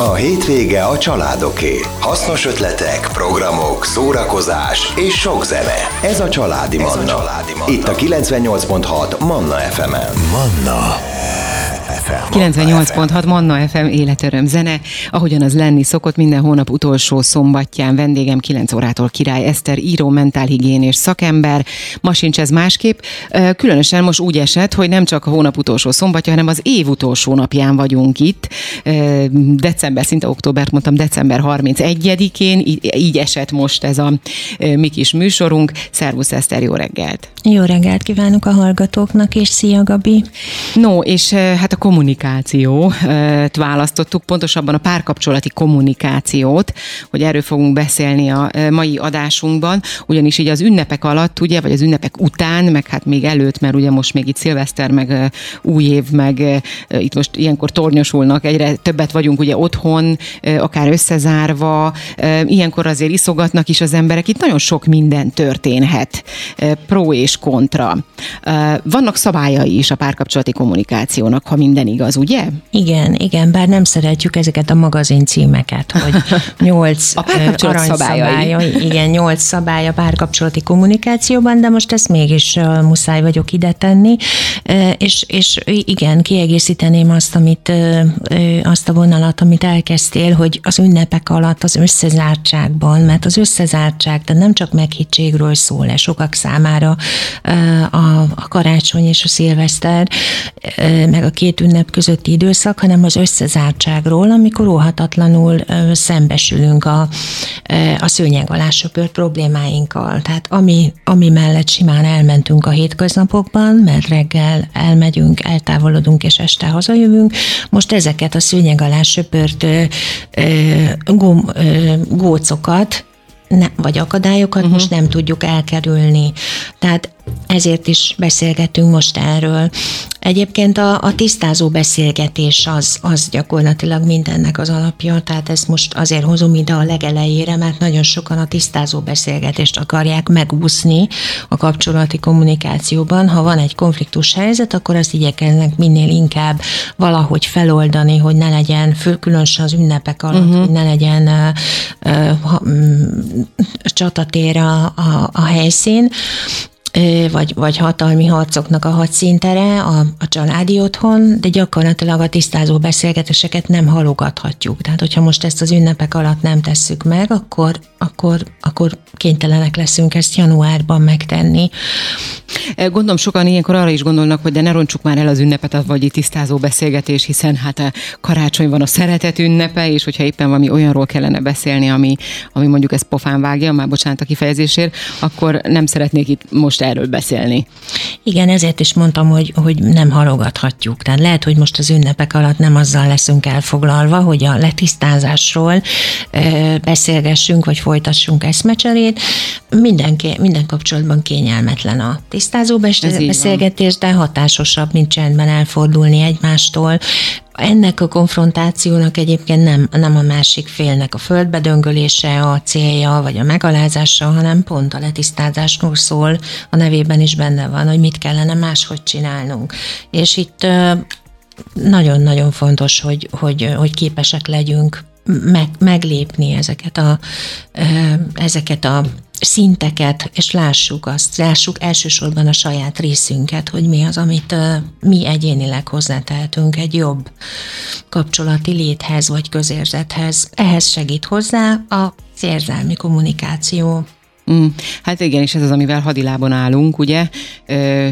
[0.00, 1.80] A hétvége a családoké.
[2.00, 5.74] Hasznos ötletek, programok, szórakozás és sok zene.
[6.02, 6.90] Ez a Családi Manna.
[6.90, 7.72] Ez a Családi Manna.
[7.72, 10.12] Itt a 98.6 Manna FM-en.
[10.32, 10.96] Manna.
[12.08, 14.80] 98.6 Manna FM életöröm zene,
[15.10, 20.96] ahogyan az lenni szokott minden hónap utolsó szombatján vendégem 9 órától Király Eszter, író, mentálhigiénés
[20.96, 21.66] szakember.
[22.00, 22.98] Ma sincs ez másképp.
[23.56, 27.34] Különösen most úgy esett, hogy nem csak a hónap utolsó szombatja, hanem az év utolsó
[27.34, 28.48] napján vagyunk itt.
[29.54, 34.12] December, szinte októbert mondtam, december 31-én, így esett most ez a
[34.58, 35.72] mi kis műsorunk.
[35.90, 37.28] Szervusz Eszter, jó reggelt!
[37.42, 40.24] Jó reggelt kívánok a hallgatóknak, és szia Gabi!
[40.74, 46.72] No, és hát a kommunikációt választottuk, pontosabban a párkapcsolati kommunikációt,
[47.10, 51.82] hogy erről fogunk beszélni a mai adásunkban, ugyanis így az ünnepek alatt, ugye, vagy az
[51.82, 55.30] ünnepek után, meg hát még előtt, mert ugye most még itt szilveszter, meg
[55.62, 60.18] új év, meg itt most ilyenkor tornyosulnak, egyre többet vagyunk ugye otthon,
[60.58, 61.92] akár összezárva,
[62.44, 66.24] ilyenkor azért iszogatnak is az emberek, itt nagyon sok minden történhet,
[66.86, 67.96] pro és kontra.
[68.82, 72.44] Vannak szabályai is a párkapcsolati kommunikációnak, ha minden igaz, ugye?
[72.70, 76.22] Igen, igen, bár nem szeretjük ezeket a magazin címeket, hogy
[76.68, 78.84] nyolc a párkapcsolat szabályai.
[78.84, 84.16] Igen, nyolc szabály a párkapcsolati kommunikációban, de most ezt mégis muszáj vagyok ide tenni,
[84.98, 87.72] és, és igen, kiegészíteném azt, amit,
[88.62, 94.42] azt a vonalat, amit elkezdtél, hogy az ünnepek alatt az összezártságban, mert az összezártság, tehát
[94.42, 96.96] nem csak meghittségről szól, sokak számára
[97.90, 97.96] a,
[98.34, 100.08] a karácsony és a szilveszter,
[101.10, 105.60] meg a két ünnep közötti időszak, hanem az összezártságról, amikor óhatatlanul
[105.92, 107.08] szembesülünk a,
[107.98, 110.22] a szőnyeg alá söpört problémáinkkal.
[110.22, 117.32] Tehát ami, ami mellett simán elmentünk a hétköznapokban, mert reggel elmegyünk, eltávolodunk és este hazajövünk,
[117.70, 119.82] most ezeket a szőnyeg alá söpört ö,
[120.36, 123.04] ö, ö, gócokat,
[123.48, 124.72] ne, vagy akadályokat uh-huh.
[124.72, 126.32] most nem tudjuk elkerülni.
[126.78, 127.10] Tehát
[127.46, 129.70] ezért is beszélgetünk most erről.
[130.28, 136.24] Egyébként a, a tisztázó beszélgetés az, az gyakorlatilag mindennek az alapja, tehát ezt most azért
[136.24, 141.08] hozom ide a legelejére, mert nagyon sokan a tisztázó beszélgetést akarják megúszni
[141.48, 143.28] a kapcsolati kommunikációban.
[143.28, 146.60] Ha van egy konfliktus helyzet, akkor azt igyekeznek minél inkább
[146.96, 150.58] valahogy feloldani, hogy ne legyen, fő, különösen az ünnepek alatt, uh-huh.
[150.58, 151.28] hogy ne legyen
[152.04, 152.72] uh, uh,
[153.82, 156.10] csatatér a, a, a helyszín
[157.30, 163.68] vagy, vagy hatalmi harcoknak a hadszintere, a, a családi otthon, de gyakorlatilag a tisztázó beszélgetéseket
[163.68, 164.80] nem halogathatjuk.
[164.80, 170.14] Tehát, hogyha most ezt az ünnepek alatt nem tesszük meg, akkor, akkor, akkor kénytelenek leszünk
[170.14, 171.70] ezt januárban megtenni.
[172.76, 176.02] Gondolom sokan ilyenkor arra is gondolnak, hogy de ne roncsuk már el az ünnepet, vagy
[176.02, 180.70] itt tisztázó beszélgetés, hiszen hát a karácsony van a szeretet ünnepe, és hogyha éppen valami
[180.70, 182.16] olyanról kellene beszélni, ami,
[182.52, 187.06] ami mondjuk ezt pofán vágja, már bocsánat a kifejezésért, akkor nem szeretnék itt most erről
[187.06, 187.66] beszélni.
[188.22, 191.02] Igen, ezért is mondtam, hogy, hogy nem halogathatjuk.
[191.02, 195.82] Tehát lehet, hogy most az ünnepek alatt nem azzal leszünk elfoglalva, hogy a letisztázásról
[196.82, 199.20] beszélgessünk, vagy folytassunk eszmecserét.
[199.70, 206.98] Mindenki, minden kapcsolatban kényelmetlen a tisztázó beszélgetés, de hatásosabb, mint csendben elfordulni egymástól,
[207.52, 213.42] ennek a konfrontációnak egyébként nem, nem a másik félnek a földbedöngölése a célja, vagy a
[213.42, 216.38] megalázása, hanem pont a letisztázásról szól,
[216.70, 219.72] a nevében is benne van, hogy mit kellene máshogy csinálnunk.
[220.10, 220.66] És itt
[221.74, 227.18] nagyon-nagyon fontos, hogy, hogy, hogy képesek legyünk meg, meglépni ezeket a,
[228.34, 229.04] ezeket a
[229.40, 234.54] szinteket, és lássuk azt, lássuk elsősorban a saját részünket, hogy mi az, amit
[235.00, 237.30] mi egyénileg hozzátehetünk egy jobb
[238.08, 240.50] kapcsolati léthez vagy közérzethez.
[240.54, 244.06] Ehhez segít hozzá a érzelmi kommunikáció.
[244.52, 244.66] Mm,
[245.02, 247.28] hát igen, és ez az, amivel hadilában állunk, ugye,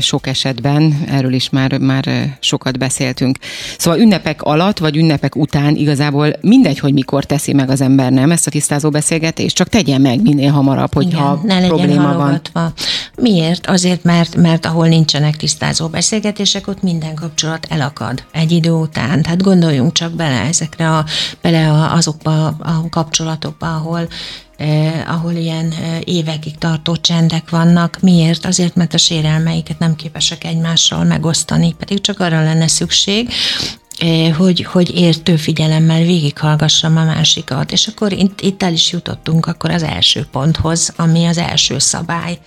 [0.00, 3.38] sok esetben, erről is már, már sokat beszéltünk.
[3.78, 8.30] Szóval ünnepek alatt, vagy ünnepek után igazából mindegy, hogy mikor teszi meg az ember, nem
[8.30, 12.60] ezt a tisztázó beszélgetést, csak tegye meg minél hamarabb, hogyha igen, ne probléma halogatva.
[12.60, 12.72] van.
[13.16, 13.66] Miért?
[13.66, 19.22] Azért, mert, mert ahol nincsenek tisztázó beszélgetések, ott minden kapcsolat elakad egy idő után.
[19.22, 21.04] Tehát gondoljunk csak bele ezekre a,
[21.40, 24.08] bele azokba a kapcsolatokba, ahol
[24.56, 27.98] eh, ahol ilyen eh, évekig tartó csendek vannak.
[28.00, 28.46] Miért?
[28.46, 33.30] Azért, mert a sérelmeiket nem képesek egymással megosztani, pedig csak arra lenne szükség,
[34.36, 37.72] hogy, hogy értő figyelemmel végighallgassam a másikat.
[37.72, 42.38] És akkor itt, itt el is jutottunk akkor az első ponthoz, ami az első szabály.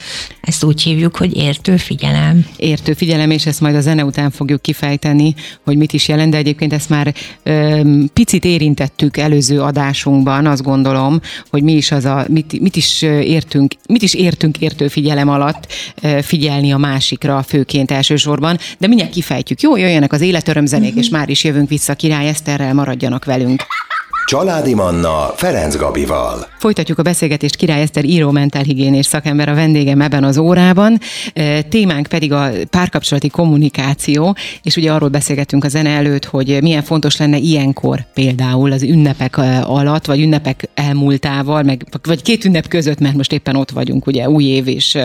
[0.42, 2.46] Ezt úgy hívjuk, hogy értő figyelem.
[2.58, 6.38] Értő figyelem, és ezt majd a zene után fogjuk kifejteni, hogy mit is jelent, de
[6.38, 7.14] egyébként ezt már
[7.44, 7.82] ö,
[8.14, 13.74] picit érintettük előző adásunkban, azt gondolom, hogy mi is az a, mit, mit is értünk,
[13.88, 15.68] mit is értünk értő figyelem alatt
[16.22, 19.62] figyelni a másikra főként elsősorban, de mindjárt kifejtjük.
[19.62, 21.00] Jó, jöjjenek az életörömzenék, mm-hmm.
[21.00, 23.64] és már is jövünk vissza Király Eszterrel, maradjanak velünk.
[24.30, 26.48] Családi Manna Ferenc Gabival.
[26.60, 31.00] Folytatjuk a beszélgetést Király Eszter író mentálhigiénés szakember a vendégem ebben az órában.
[31.70, 37.18] Témánk pedig a párkapcsolati kommunikáció, és ugye arról beszélgettünk a zene előtt, hogy milyen fontos
[37.18, 43.16] lenne ilyenkor például az ünnepek alatt, vagy ünnepek elmúltával, meg, vagy két ünnep között, mert
[43.16, 44.98] most éppen ott vagyunk, ugye új év és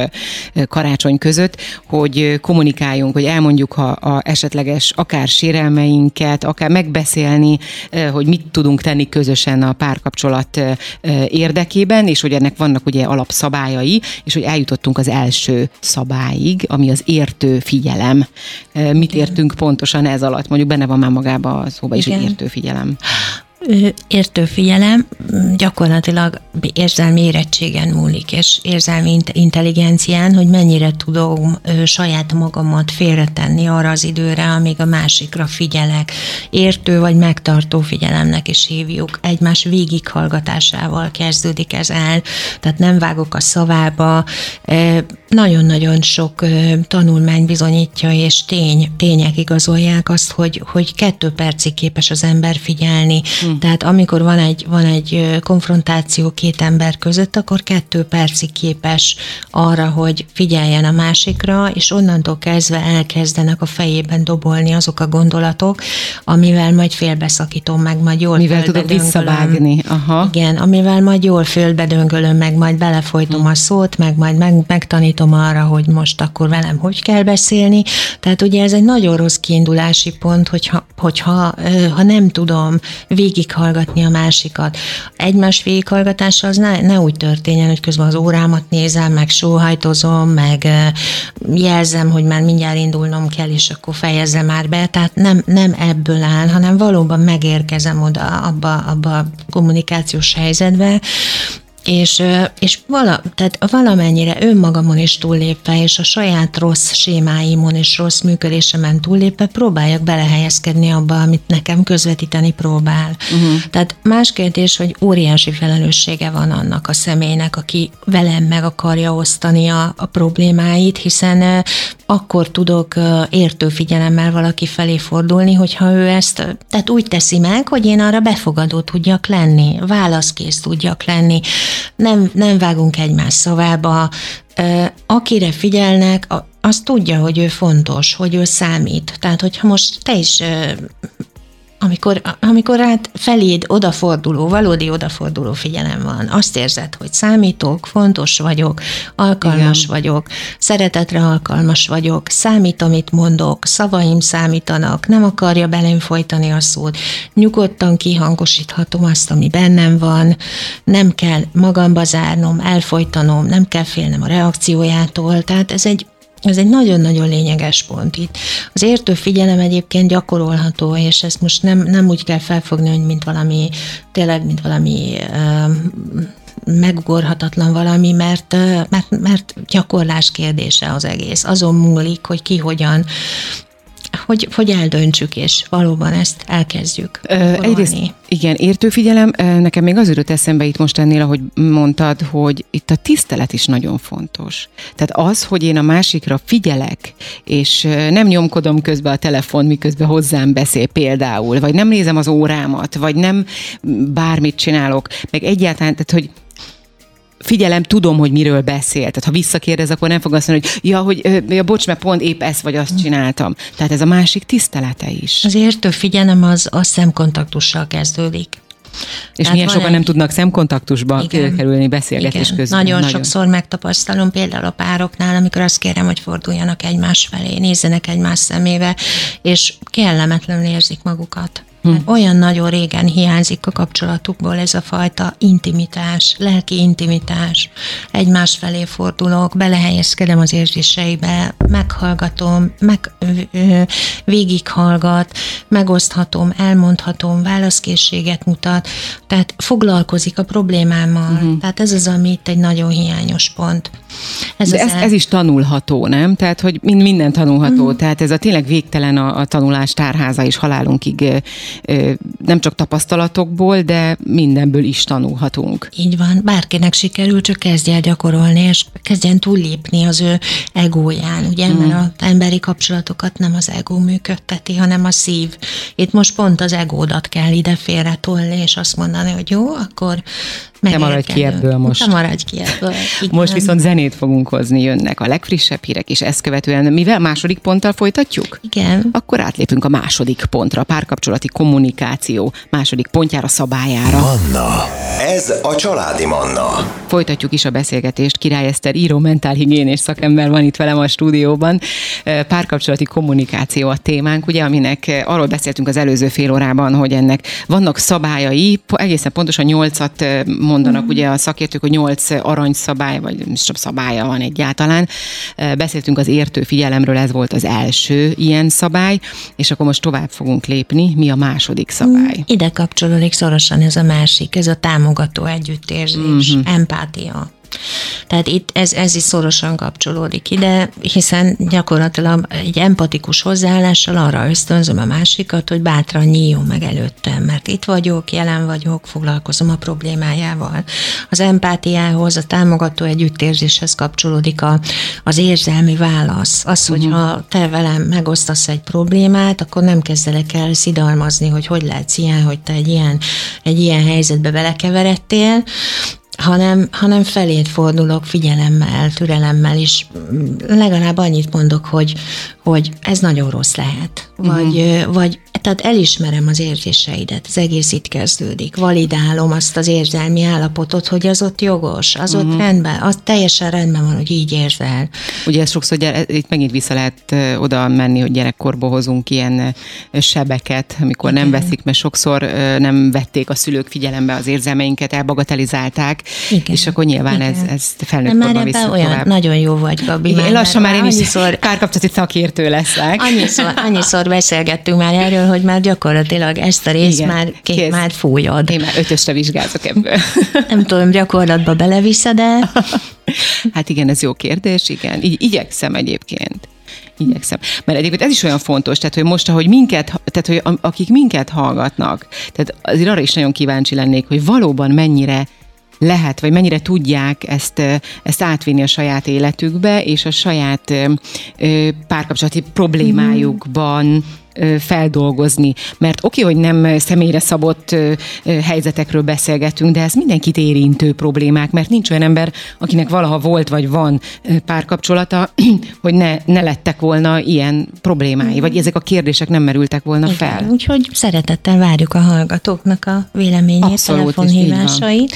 [0.68, 7.58] karácsony között, hogy kommunikáljunk, hogy elmondjuk a, a esetleges akár sérelmeinket, akár megbeszélni,
[8.12, 10.60] hogy mit tudunk tenni közösen a párkapcsolat
[11.28, 17.02] érdekében, és hogy ennek vannak ugye alapszabályai, és hogy eljutottunk az első szabályig, ami az
[17.04, 18.26] értő figyelem.
[18.92, 20.48] Mit értünk pontosan ez alatt?
[20.48, 22.96] Mondjuk benne van már magába a szóba is, hogy értő figyelem
[24.08, 25.06] értő figyelem
[25.56, 26.40] gyakorlatilag
[26.72, 34.44] érzelmi érettségen múlik, és érzelmi intelligencián, hogy mennyire tudom saját magamat félretenni arra az időre,
[34.44, 36.12] amíg a másikra figyelek.
[36.50, 39.18] Értő vagy megtartó figyelemnek is hívjuk.
[39.22, 42.22] Egymás végighallgatásával kezdődik ez el,
[42.60, 44.24] tehát nem vágok a szavába.
[45.28, 46.44] Nagyon-nagyon sok
[46.88, 53.22] tanulmány bizonyítja, és tény, tények igazolják azt, hogy, hogy kettő percig képes az ember figyelni.
[53.60, 59.16] Tehát amikor van egy, van egy konfrontáció két ember között, akkor kettő percig képes
[59.50, 65.82] arra, hogy figyeljen a másikra, és onnantól kezdve elkezdenek a fejében dobolni azok a gondolatok,
[66.24, 69.82] amivel majd félbeszakítom meg, majd jól Mivel tudok visszavágni.
[69.88, 70.28] Aha.
[70.32, 73.50] Igen, amivel majd jól félbedöngölöm meg, majd belefolytom hmm.
[73.50, 77.82] a szót, meg majd meg, megtanítom arra, hogy most akkor velem hogy kell beszélni.
[78.20, 81.54] Tehát ugye ez egy nagyon rossz kiindulási pont, hogyha, hogyha
[81.94, 82.78] ha nem tudom
[83.08, 84.76] végig végighallgatni a másikat.
[85.16, 90.66] Egymás végighallgatása az ne, ne úgy történjen, hogy közben az órámat nézem, meg sóhajtozom, meg
[91.54, 94.86] jelzem, hogy már mindjárt indulnom kell, és akkor fejezem már be.
[94.86, 101.00] Tehát nem, nem ebből áll, hanem valóban megérkezem oda abba, abba a kommunikációs helyzetbe,
[101.84, 102.22] és,
[102.58, 109.00] és vala, tehát valamennyire önmagamon is túllépve, és a saját rossz sémáimon és rossz működésemen
[109.00, 113.16] túllépve próbáljak belehelyezkedni abba, amit nekem közvetíteni próbál.
[113.32, 113.60] Uh-huh.
[113.70, 119.68] Tehát más kérdés, hogy óriási felelőssége van annak a személynek, aki velem meg akarja osztani
[119.68, 121.64] a, a problémáit, hiszen
[122.06, 122.94] akkor tudok
[123.30, 128.20] értő figyelemmel valaki felé fordulni, hogyha ő ezt, tehát úgy teszi meg, hogy én arra
[128.20, 131.40] befogadó tudjak lenni, válaszkész tudjak lenni,
[131.96, 134.08] nem, nem vágunk egymás szavába,
[135.06, 136.26] akire figyelnek,
[136.60, 139.16] az tudja, hogy ő fontos, hogy ő számít.
[139.20, 140.42] Tehát, hogyha most te is
[141.84, 148.80] amikor, amikor hát feléd odaforduló, valódi odaforduló figyelem van, azt érzed, hogy számítok, fontos vagyok,
[149.16, 149.90] alkalmas Igen.
[149.90, 150.26] vagyok,
[150.58, 156.96] szeretetre alkalmas vagyok, számít, amit mondok, szavaim számítanak, nem akarja belém folytani a szót,
[157.34, 160.36] nyugodtan kihangosíthatom azt, ami bennem van,
[160.84, 166.06] nem kell magamba zárnom, elfolytanom, nem kell félnem a reakciójától, tehát ez egy
[166.44, 168.38] ez egy nagyon-nagyon lényeges pont itt.
[168.72, 173.24] Az értő figyelem egyébként gyakorolható, és ezt most nem, nem úgy kell felfogni, hogy mint
[173.24, 173.68] valami,
[174.12, 175.18] tényleg, mint valami
[176.64, 178.56] megugorhatatlan valami, mert,
[178.88, 181.44] mert, mert gyakorlás kérdése az egész.
[181.44, 183.04] Azon múlik, hogy ki hogyan
[184.26, 187.20] hogy, hogy eldöntsük, és valóban ezt elkezdjük.
[187.28, 187.96] Ö, egyrészt,
[188.28, 192.96] igen, értőfigyelem, nekem még az jutott eszembe itt most ennél, ahogy mondtad, hogy itt a
[192.96, 194.68] tisztelet is nagyon fontos.
[194.94, 200.52] Tehát az, hogy én a másikra figyelek, és nem nyomkodom közben a telefon, miközben hozzám
[200.52, 203.44] beszél például, vagy nem nézem az órámat, vagy nem
[204.12, 206.30] bármit csinálok, meg egyáltalán, tehát hogy
[207.44, 209.00] figyelem, tudom, hogy miről beszél.
[209.00, 212.20] Tehát ha visszakérdez, akkor nem fog azt mondani, hogy ja, hogy ja, bocs, mert pont
[212.20, 213.54] épp ezt vagy azt csináltam.
[213.76, 215.44] Tehát ez a másik tisztelete is.
[215.44, 218.62] Az értő figyelem az a szemkontaktussal kezdődik.
[219.34, 219.92] És Tehát milyen sokan egy...
[219.92, 222.56] nem tudnak szemkontaktusba igen, kerülni beszélgetés igen.
[222.56, 222.78] közben.
[222.78, 228.06] Nagyon, nagyon sokszor megtapasztalom például a pároknál, amikor azt kérem, hogy forduljanak egymás felé, nézzenek
[228.06, 228.96] egymás szemébe,
[229.42, 231.94] és kellemetlenül érzik magukat Hm.
[232.04, 237.70] Olyan nagyon régen hiányzik a kapcsolatukból ez a fajta intimitás, lelki intimitás.
[238.10, 243.12] Egymás felé fordulok, belehelyezkedem az érzéseibe, meghallgatom, meg,
[243.52, 243.82] ö,
[244.24, 245.36] végighallgat,
[245.68, 248.88] megoszthatom, elmondhatom, válaszkészséget mutat,
[249.26, 251.32] tehát foglalkozik a problémámmal.
[251.32, 251.58] Uh-huh.
[251.58, 253.90] Tehát ez az, ami itt egy nagyon hiányos pont.
[254.56, 255.02] Ez, De ez, el...
[255.02, 256.34] ez is tanulható, nem?
[256.34, 257.82] Tehát, hogy minden tanulható.
[257.82, 257.96] Uh-huh.
[257.96, 261.42] Tehát ez a tényleg végtelen a, a tanulás tárháza és halálunkig
[262.44, 265.88] nem csak tapasztalatokból, de mindenből is tanulhatunk.
[265.96, 270.40] Így van, bárkinek sikerül, csak kezdj el gyakorolni, és kezdjen túllépni az ő
[270.72, 271.76] egóján, ugye, mm.
[271.76, 275.56] mert az emberi kapcsolatokat nem az egó működteti, hanem a szív.
[275.94, 280.22] Itt most pont az egódat kell ide félre tolni, és azt mondani, hogy jó, akkor
[280.90, 282.04] te maradj ki ebből most.
[282.04, 282.92] Te maradj ki ebből.
[283.20, 283.34] Igen.
[283.34, 287.92] Most viszont zenét fogunk hozni, jönnek a legfrissebb hírek, és ezt követően, mivel második ponttal
[287.92, 288.60] folytatjuk?
[288.62, 289.08] Igen.
[289.12, 294.18] Akkor átlépünk a második pontra, a párkapcsolati kommunikáció második pontjára, szabályára.
[294.18, 294.84] Manna,
[295.20, 296.92] ez a családi Manna.
[297.06, 298.38] Folytatjuk is a beszélgetést.
[298.38, 301.80] Király Eszter író, mentálhigiénés szakember van itt velem a stúdióban.
[302.48, 307.98] Párkapcsolati kommunikáció a témánk, ugye, aminek arról beszéltünk az előző fél órában, hogy ennek vannak
[307.98, 310.24] szabályai, egészen pontosan nyolcat
[310.60, 311.16] mondanak uh-huh.
[311.16, 315.08] ugye a szakértők, hogy nyolc aranyszabály, vagy sem szabálya van egyáltalán.
[315.76, 319.18] Beszéltünk az értő figyelemről, ez volt az első ilyen szabály,
[319.56, 321.12] és akkor most tovább fogunk lépni.
[321.16, 322.44] Mi a második szabály?
[322.46, 326.74] Ide kapcsolódik szorosan ez a másik, ez a támogató együttérzés, uh-huh.
[326.74, 327.50] empátia.
[328.26, 334.98] Tehát itt ez, ez is szorosan kapcsolódik ide, hiszen gyakorlatilag egy empatikus hozzáállással arra ösztönzöm
[334.98, 340.84] a másikat, hogy bátran nyíljon meg előttem, mert itt vagyok, jelen vagyok, foglalkozom a problémájával.
[341.30, 344.80] Az empátiához, a támogató együttérzéshez kapcsolódik a,
[345.24, 346.62] az érzelmi válasz.
[346.66, 347.20] Az, hogy uh-huh.
[347.20, 352.42] ha te velem megosztasz egy problémát, akkor nem kezdelek el szidalmazni, hogy hogy lehetsz ilyen,
[352.42, 353.20] hogy te egy ilyen,
[353.62, 355.62] egy ilyen helyzetbe belekeveredtél,
[356.38, 360.06] hanem, hanem felét fordulok figyelemmel, türelemmel, és
[360.66, 362.14] legalább annyit mondok, hogy,
[362.62, 364.28] hogy ez nagyon rossz lehet.
[364.36, 365.14] Vagy, uh-huh.
[365.14, 368.76] vagy tehát elismerem az érzéseidet, az egész itt kezdődik.
[368.76, 372.50] Validálom azt az érzelmi állapotot, hogy az ott jogos, az uh-huh.
[372.50, 372.64] ott mhm.
[372.64, 375.08] rendben, az teljesen rendben van, hogy így érzel.
[375.46, 379.74] Ugye ez sokszor, gyere, itt megint vissza lehet oda menni, hogy gyerekkorból hozunk ilyen
[380.20, 381.42] sebeket, amikor Igen.
[381.42, 382.42] nem veszik, mert sokszor
[382.78, 386.76] nem vették a szülők figyelembe az érzelmeinket, elbagatelizálták, igen.
[386.76, 387.52] És akkor nyilván Igen.
[387.52, 388.56] ez, ez felnőtt már
[388.90, 389.26] olyan tovább.
[389.26, 390.28] nagyon jó vagy, Gabi.
[390.28, 393.22] Igen, már lassan már én is annyiszor, párkapcsolati szakértő leszek.
[393.22, 398.10] Annyiszor, annyiszor beszélgettünk már erről, hogy már gyakorlatilag ezt a részt Igen, már, két, már
[398.12, 398.70] fújod.
[398.70, 400.16] Én már ötösre vizsgálok ebből.
[400.68, 402.58] Nem tudom, gyakorlatba beleviszed de...
[403.74, 405.22] Hát igen, ez jó kérdés, igen.
[405.22, 406.68] Így, igyekszem egyébként
[407.18, 407.58] igyekszem.
[407.84, 411.48] Mert egyébként ez is olyan fontos, tehát hogy most, ahogy minket, tehát hogy akik minket
[411.48, 415.46] hallgatnak, tehát azért arra is nagyon kíváncsi lennék, hogy valóban mennyire
[415.98, 417.82] lehet, vagy mennyire tudják ezt,
[418.22, 420.92] ezt átvinni a saját életükbe, és a saját
[422.06, 424.24] párkapcsolati problémájukban
[424.78, 425.72] feldolgozni.
[425.98, 427.96] Mert oké, hogy nem személyre szabott
[428.62, 433.88] helyzetekről beszélgetünk, de ez mindenkit érintő problémák, mert nincs olyan ember, akinek valaha volt vagy
[433.88, 434.20] van
[434.64, 435.50] párkapcsolata,
[436.02, 440.36] hogy ne, ne lettek volna ilyen problémái, vagy ezek a kérdések nem merültek volna Igen,
[440.36, 440.66] fel.
[440.70, 445.34] Úgyhogy szeretettel várjuk a hallgatóknak a véleményét, Abszolút, telefonhívásait.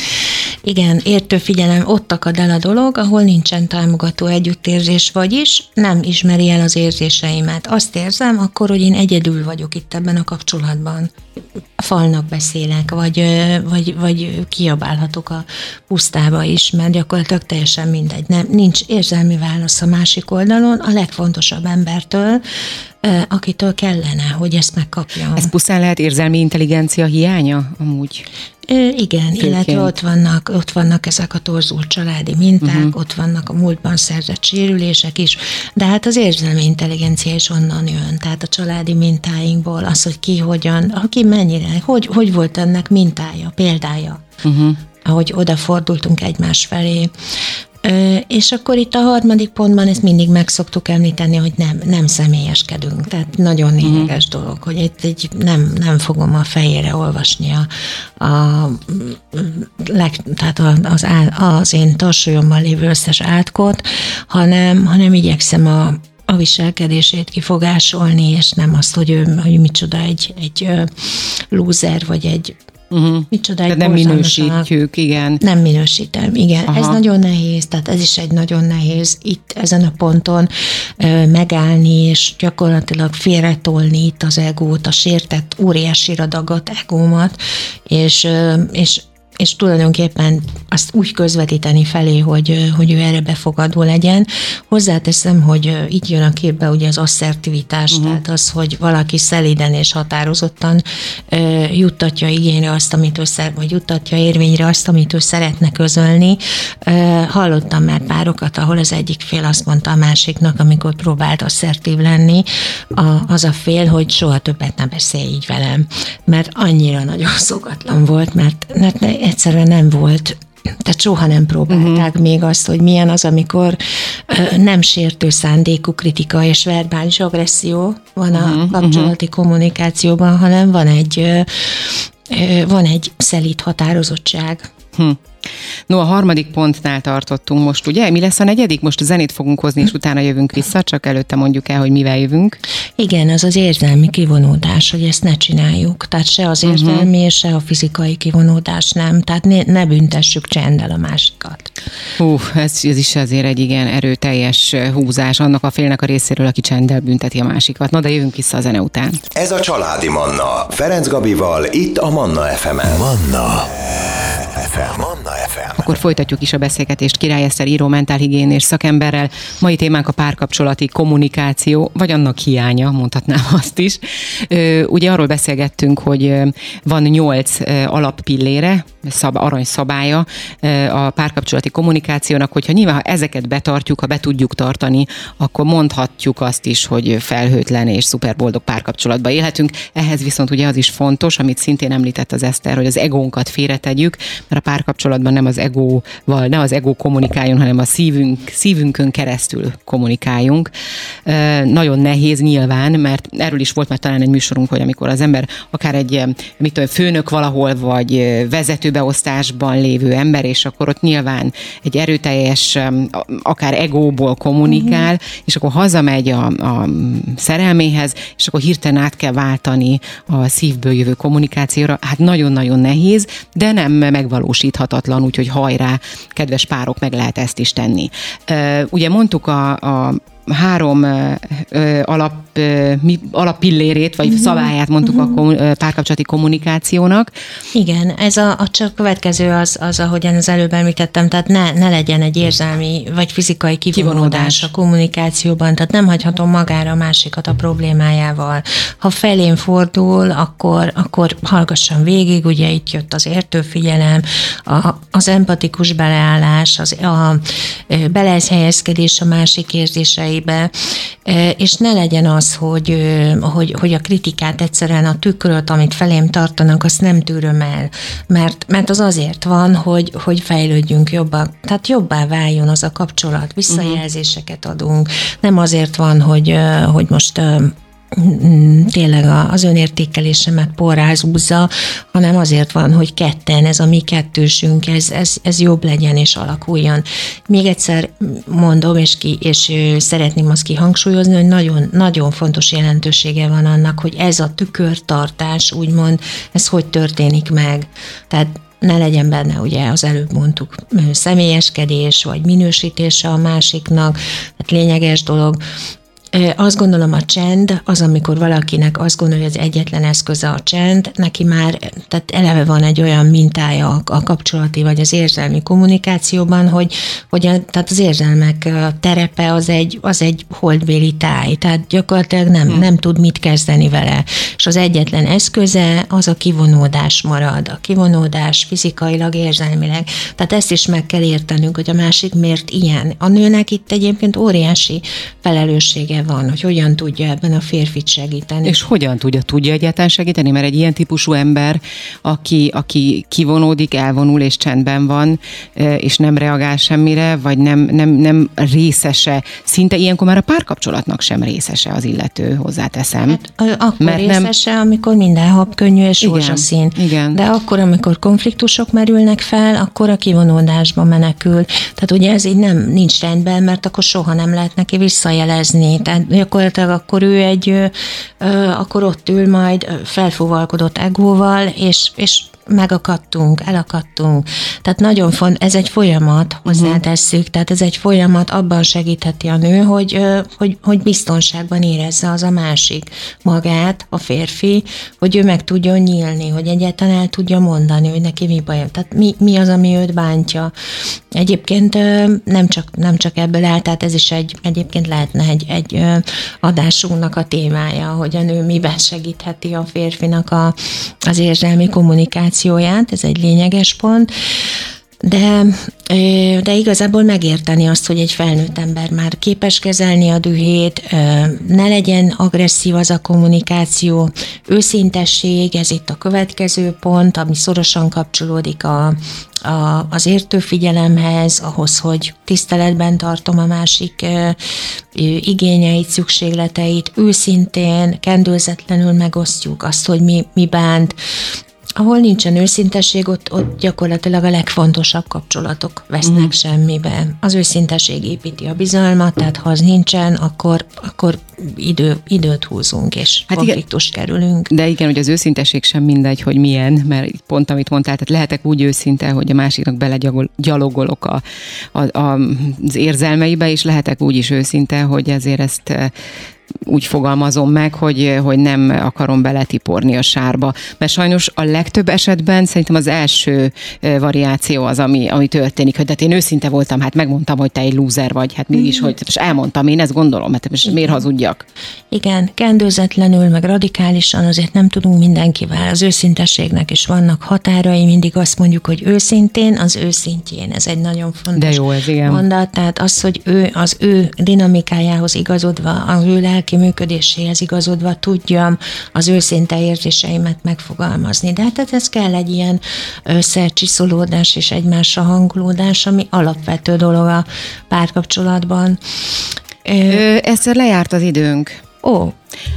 [0.62, 6.48] Igen, értő figyelem, ott akad el a dolog, ahol nincsen támogató együttérzés, vagyis nem ismeri
[6.50, 7.66] el az érzéseimet.
[7.66, 11.10] Azt érzem, akkor, hogy én egyedül vagyok itt ebben a kapcsolatban.
[11.76, 13.24] Falnak beszélek, vagy,
[13.64, 15.44] vagy, vagy kiabálhatok a
[15.86, 18.24] pusztába is, mert gyakorlatilag teljesen mindegy.
[18.28, 22.40] Nem, nincs érzelmi válasz a másik oldalon, a legfontosabb embertől,
[23.28, 25.36] akitől kellene, hogy ezt megkapjam.
[25.36, 28.24] Ez pusztán lehet érzelmi intelligencia hiánya amúgy?
[28.96, 29.42] Igen, Főként.
[29.42, 32.96] illetve ott vannak, ott vannak ezek a torzult családi minták, uh-huh.
[32.96, 35.36] ott vannak a múltban szerzett sérülések is,
[35.74, 40.38] de hát az érzelmi intelligencia is onnan jön, tehát a családi mintáinkból, az, hogy ki
[40.38, 44.20] hogyan, aki mennyire, hogy, hogy volt ennek mintája, példája.
[44.44, 44.76] Uh-huh
[45.08, 47.10] ahogy odafordultunk egymás felé,
[48.26, 53.06] és akkor itt a harmadik pontban ezt mindig meg szoktuk említeni, hogy nem, nem személyeskedünk.
[53.06, 53.84] Tehát nagyon mhm.
[53.84, 54.42] lényeges uh-huh.
[54.42, 57.66] dolog, hogy itt egy, nem, nem fogom a fejére olvasni a,
[58.24, 58.70] a,
[59.86, 61.06] leg, tehát az,
[61.38, 63.82] az én tarsolyomban lévő összes átkot,
[64.26, 70.34] hanem, hanem igyekszem a, a viselkedését kifogásolni, és nem azt, hogy ő hogy micsoda egy,
[70.40, 70.68] egy
[71.48, 72.56] lúzer, vagy egy
[72.90, 73.22] Uh-huh.
[73.28, 75.36] Micsoda egy nem minősítjük, igen.
[75.40, 76.64] Nem minősítem, igen.
[76.64, 76.78] Aha.
[76.78, 80.48] Ez nagyon nehéz, tehát ez is egy nagyon nehéz itt ezen a ponton
[80.96, 87.40] ö, megállni, és gyakorlatilag félretolni itt az egót, a sértett óriási radagat egómat,
[87.88, 89.00] és, ö, és
[89.38, 94.26] és tulajdonképpen azt úgy közvetíteni felé, hogy, hogy ő erre befogadó legyen.
[94.68, 98.06] Hozzáteszem, hogy így jön a képbe ugye az asszertivitás, uh-huh.
[98.06, 100.82] tehát az, hogy valaki szeliden és határozottan
[101.30, 106.36] uh, juttatja igényre azt, amit ő szer, vagy juttatja érvényre azt, amit ő szeretne közölni.
[106.86, 111.98] Uh, hallottam már párokat, ahol az egyik fél azt mondta a másiknak, amikor próbált asszertív
[111.98, 112.42] lenni,
[112.88, 115.86] a, az a fél, hogy soha többet ne beszélj így velem,
[116.24, 122.22] mert annyira nagyon szokatlan volt, mert, mert egyszerűen nem volt tehát soha nem próbálták uh-huh.
[122.22, 123.76] még azt, hogy milyen az, amikor
[124.56, 128.70] nem sértő szándékú kritika és verbális agresszió van a uh-huh.
[128.70, 129.44] kapcsolati uh-huh.
[129.44, 131.44] kommunikációban, hanem van egy,
[132.68, 134.70] van egy szelít határozottság.
[134.96, 135.10] Hm.
[135.86, 138.10] No, a harmadik pontnál tartottunk most, ugye?
[138.10, 138.80] Mi lesz a negyedik?
[138.80, 142.18] Most a zenét fogunk hozni, és utána jövünk vissza, csak előtte mondjuk el, hogy mivel
[142.18, 142.58] jövünk.
[142.94, 146.08] Igen, az az érzelmi kivonódás, hogy ezt ne csináljuk.
[146.08, 146.70] Tehát se az mhm.
[146.70, 147.30] érzelmi, uh-huh.
[147.30, 149.20] se a fizikai kivonódás nem.
[149.20, 151.72] Tehát ne, ne büntessük csenddel a másikat.
[152.16, 156.60] Hú, ez, ez is azért egy igen erőteljes húzás annak a félnek a részéről, aki
[156.60, 157.90] csenddel bünteti a másikat.
[157.90, 159.10] Na, de jövünk vissza a zene után.
[159.32, 160.66] Ez a Családi Manna.
[160.70, 162.98] Ferenc Gabival, itt a Manna FM-en.
[162.98, 163.66] Manna
[164.70, 165.00] FM.
[165.00, 165.70] Manna FM.
[165.76, 169.30] Akkor folytatjuk is a beszélgetést Király Eszter író mentálhigiénés szakemberrel.
[169.60, 173.98] Mai témánk a párkapcsolati kommunikáció, vagy annak hiánya, mondhatnám azt is.
[174.86, 176.34] Ugye arról beszélgettünk, hogy
[176.82, 180.26] van nyolc alappillére, szab, aranyszabálya
[180.90, 186.66] a párkapcsolati kommunikációnak, hogyha nyilván ha ezeket betartjuk, ha be tudjuk tartani, akkor mondhatjuk azt
[186.66, 189.70] is, hogy felhőtlen és szuperboldog párkapcsolatban élhetünk.
[189.92, 194.16] Ehhez viszont ugye az is fontos, amit szintén említett az Eszter, hogy az egónkat félretegyük,
[194.48, 199.72] mert a párkapcsolatban nem az egóval, ne az egó kommunikáljon, hanem a szívünk, szívünkön keresztül
[199.84, 200.70] kommunikáljunk.
[201.64, 205.48] Nagyon nehéz nyilván, mert erről is volt már talán egy műsorunk, hogy amikor az ember
[205.70, 206.22] akár egy
[206.56, 212.78] mit tudom, főnök valahol, vagy vezetőbeosztásban lévő ember, és akkor ott nyilván egy erőteljes,
[213.42, 215.28] akár egóból kommunikál, uh-huh.
[215.44, 216.88] és akkor hazamegy a, a
[217.36, 221.98] szerelméhez, és akkor hirtelen át kell váltani a szívből jövő kommunikációra.
[222.00, 228.10] Hát nagyon-nagyon nehéz, de nem megvalósíthatatlan, úgyhogy hajrá, kedves párok, meg lehet ezt is tenni.
[228.90, 230.14] Ugye mondtuk a, a
[230.52, 231.02] három
[231.68, 234.42] ö, alap, ö, mi, alappillérét, vagy uh-huh.
[234.42, 235.30] szabályát mondtuk uh-huh.
[235.30, 237.32] a kom, párkapcsolati kommunikációnak.
[237.72, 241.88] Igen, ez a, a csak következő az, az, ahogyan az előbb említettem, tehát ne, ne
[241.88, 247.46] legyen egy érzelmi vagy fizikai kivonódás, kivonódás a kommunikációban, tehát nem hagyhatom magára a másikat
[247.46, 248.62] a problémájával.
[248.98, 254.20] Ha felén fordul, akkor, akkor hallgassam végig, ugye itt jött az értőfigyelem,
[254.64, 257.38] a, az empatikus beleállás, az, a, a
[258.10, 260.70] belehelyezkedés a másik érzései kezébe,
[261.56, 262.96] és ne legyen az, hogy,
[263.40, 267.90] hogy, hogy a kritikát egyszerűen a tükröt, amit felém tartanak, azt nem tűröm el,
[268.26, 273.52] mert, mert az azért van, hogy, hogy fejlődjünk jobban, tehát jobbá váljon az a kapcsolat,
[273.54, 275.08] visszajelzéseket adunk,
[275.40, 276.58] nem azért van, hogy,
[276.92, 277.40] hogy most
[278.90, 281.68] tényleg az önértékelésemet porrázúzza,
[282.12, 286.36] hanem azért van, hogy ketten, ez a mi kettősünk, ez, ez, ez jobb legyen és
[286.36, 287.02] alakuljon.
[287.48, 288.10] Még egyszer
[288.46, 294.14] mondom, és, ki, és szeretném azt kihangsúlyozni, hogy nagyon, nagyon fontos jelentősége van annak, hogy
[294.18, 296.20] ez a tükörtartás, úgymond,
[296.52, 297.88] ez hogy történik meg.
[298.28, 300.74] Tehát ne legyen benne, ugye az előbb mondtuk,
[301.12, 304.14] személyeskedés, vagy minősítése a másiknak,
[304.56, 305.56] tehát lényeges dolog,
[306.56, 311.10] azt gondolom a csend, az amikor valakinek azt gondolja, hogy az egyetlen eszköze a csend,
[311.14, 316.94] neki már, tehát eleve van egy olyan mintája a kapcsolati vagy az érzelmi kommunikációban, hogy,
[317.30, 318.68] hogy a, tehát az érzelmek
[319.00, 322.78] terepe az egy, az egy holdbéli táj, tehát gyakorlatilag nem, hmm.
[322.78, 324.24] nem tud mit kezdeni vele.
[324.56, 327.68] És az egyetlen eszköze az a kivonódás marad.
[327.68, 330.06] A kivonódás fizikailag, érzelmileg.
[330.34, 333.14] Tehát ezt is meg kell értenünk, hogy a másik miért ilyen.
[333.18, 335.00] A nőnek itt egyébként óriási
[335.40, 338.68] felelőssége esélye van, hogy hogyan tudja ebben a férfit segíteni.
[338.68, 339.42] És hogyan tudja?
[339.42, 340.50] Tudja egyáltalán segíteni?
[340.50, 341.80] Mert egy ilyen típusú ember,
[342.22, 345.40] aki, aki kivonódik, elvonul és csendben van,
[345.98, 351.42] és nem reagál semmire, vagy nem, nem, nem részese, szinte ilyenkor már a párkapcsolatnak sem
[351.42, 353.28] részese az illető, hozzáteszem.
[353.56, 354.80] Hát, akkor Mert részese, nem...
[354.80, 356.90] amikor minden hab könnyű és rózsaszín.
[356.94, 357.34] Igen, igen.
[357.34, 361.64] De akkor, amikor konfliktusok merülnek fel, akkor a kivonódásba menekül.
[361.64, 366.26] Tehát ugye ez így nem nincs rendben, mert akkor soha nem lehet neki visszajelezni Tehát
[366.26, 367.90] gyakorlatilag akkor ő egy,
[368.76, 374.48] akkor ott ül majd felfúvalkodott egóval, és, és megakadtunk, elakadtunk.
[374.82, 377.52] Tehát nagyon font, ez egy folyamat, hozzátesszük, uh-huh.
[377.52, 380.20] tehát ez egy folyamat, abban segítheti a nő, hogy,
[380.58, 383.10] hogy, hogy biztonságban érezze az a másik
[383.42, 384.82] magát, a férfi,
[385.18, 388.86] hogy ő meg tudjon nyílni, hogy egyáltalán el tudja mondani, hogy neki mi baj.
[388.92, 390.72] Tehát mi, mi az, ami őt bántja.
[391.30, 391.94] Egyébként
[392.44, 395.97] nem csak, nem csak ebből áll, tehát ez is egy, egyébként lehetne egy, egy
[396.60, 400.74] adásunknak a témája, hogy a nő miben segítheti a férfinak a,
[401.26, 404.32] az érzelmi kommunikációt, motivációját, ez egy lényeges pont,
[405.20, 405.64] de,
[406.62, 411.02] de igazából megérteni azt, hogy egy felnőtt ember már képes kezelni a dühét,
[411.68, 414.30] ne legyen agresszív az a kommunikáció,
[414.66, 419.06] őszintesség, ez itt a következő pont, ami szorosan kapcsolódik a,
[419.62, 424.26] a, az értő figyelemhez, ahhoz, hogy tiszteletben tartom a másik
[425.40, 431.14] igényeit, szükségleteit, őszintén, kendőzetlenül megosztjuk azt, hogy mi, mi bánt,
[431.98, 436.48] ahol nincsen őszintesség, ott, ott gyakorlatilag a legfontosabb kapcsolatok vesznek mm.
[436.50, 437.36] semmibe.
[437.40, 441.38] Az őszintesség építi a bizalmat, tehát ha az nincsen, akkor, akkor
[441.76, 444.68] idő, időt húzunk, és hát konfliktust igen, kerülünk.
[444.68, 448.66] De igen, hogy az őszintesség sem mindegy, hogy milyen, mert pont amit mondtál, tehát lehetek
[448.66, 451.42] úgy őszinte, hogy a másiknak belegyalogolok a,
[451.92, 452.38] a, a,
[452.86, 456.12] az érzelmeibe, és lehetek úgy is őszinte, hogy ezért ezt
[456.84, 460.72] úgy fogalmazom meg, hogy, hogy nem akarom beletiporni a sárba.
[460.98, 466.14] Mert sajnos a legtöbb esetben szerintem az első variáció az, ami, ami történik, hogy de
[466.18, 469.04] hát én őszinte voltam, hát megmondtam, hogy te egy lúzer vagy, hát mégis, mm.
[469.04, 471.64] hogy és elmondtam, én ezt gondolom, hát most miért hazudjak?
[472.08, 475.88] Igen, kendőzetlenül, meg radikálisan azért nem tudunk mindenkivel.
[475.88, 480.72] Az őszintességnek is vannak határai, mindig azt mondjuk, hogy őszintén, az őszintjén.
[480.72, 482.32] Ez egy nagyon fontos de jó, ez igen.
[482.32, 482.70] mondat.
[482.70, 488.78] Tehát az, hogy ő az ő dinamikájához igazodva, a ő lelki működéséhez igazodva tudjam
[489.12, 491.52] az őszinte érzéseimet megfogalmazni.
[491.52, 492.80] De hát ez kell egy ilyen
[493.24, 497.44] összecsiszolódás és egymásra hangolódás, ami alapvető dolog a
[497.88, 498.98] párkapcsolatban.
[499.84, 501.80] Ö, egyszer lejárt az időnk.
[502.02, 502.28] Ó.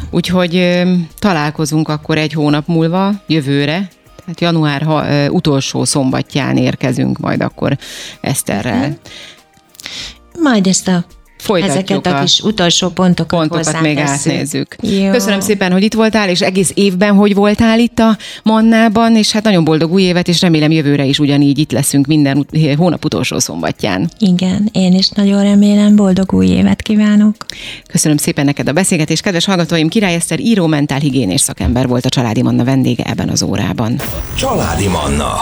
[0.10, 3.90] Úgyhogy ö, találkozunk akkor egy hónap múlva, jövőre,
[4.20, 7.78] tehát január ha, ö, utolsó szombatján érkezünk majd akkor
[8.22, 8.88] Eszterrel.
[8.88, 10.42] Mhm.
[10.42, 11.06] Majd ezt a
[11.42, 14.76] Folytatjuk ezeket a, a kis utolsó pontokat, pontokat még átnézzük.
[14.82, 15.12] Jó.
[15.12, 19.44] Köszönöm szépen, hogy itt voltál, és egész évben hogy voltál itt a Mannában, és hát
[19.44, 24.10] nagyon boldog új évet, és remélem jövőre is ugyanígy itt leszünk minden hónap utolsó szombatján.
[24.20, 27.36] Igen, én is nagyon remélem, boldog új évet kívánok.
[27.88, 32.42] Köszönöm szépen neked a beszélgetést, kedves hallgatóim, Király Eszter író, mentálhigiénés szakember volt a Családi
[32.42, 34.02] Manna vendége ebben az órában.
[34.36, 35.34] Családi Manna.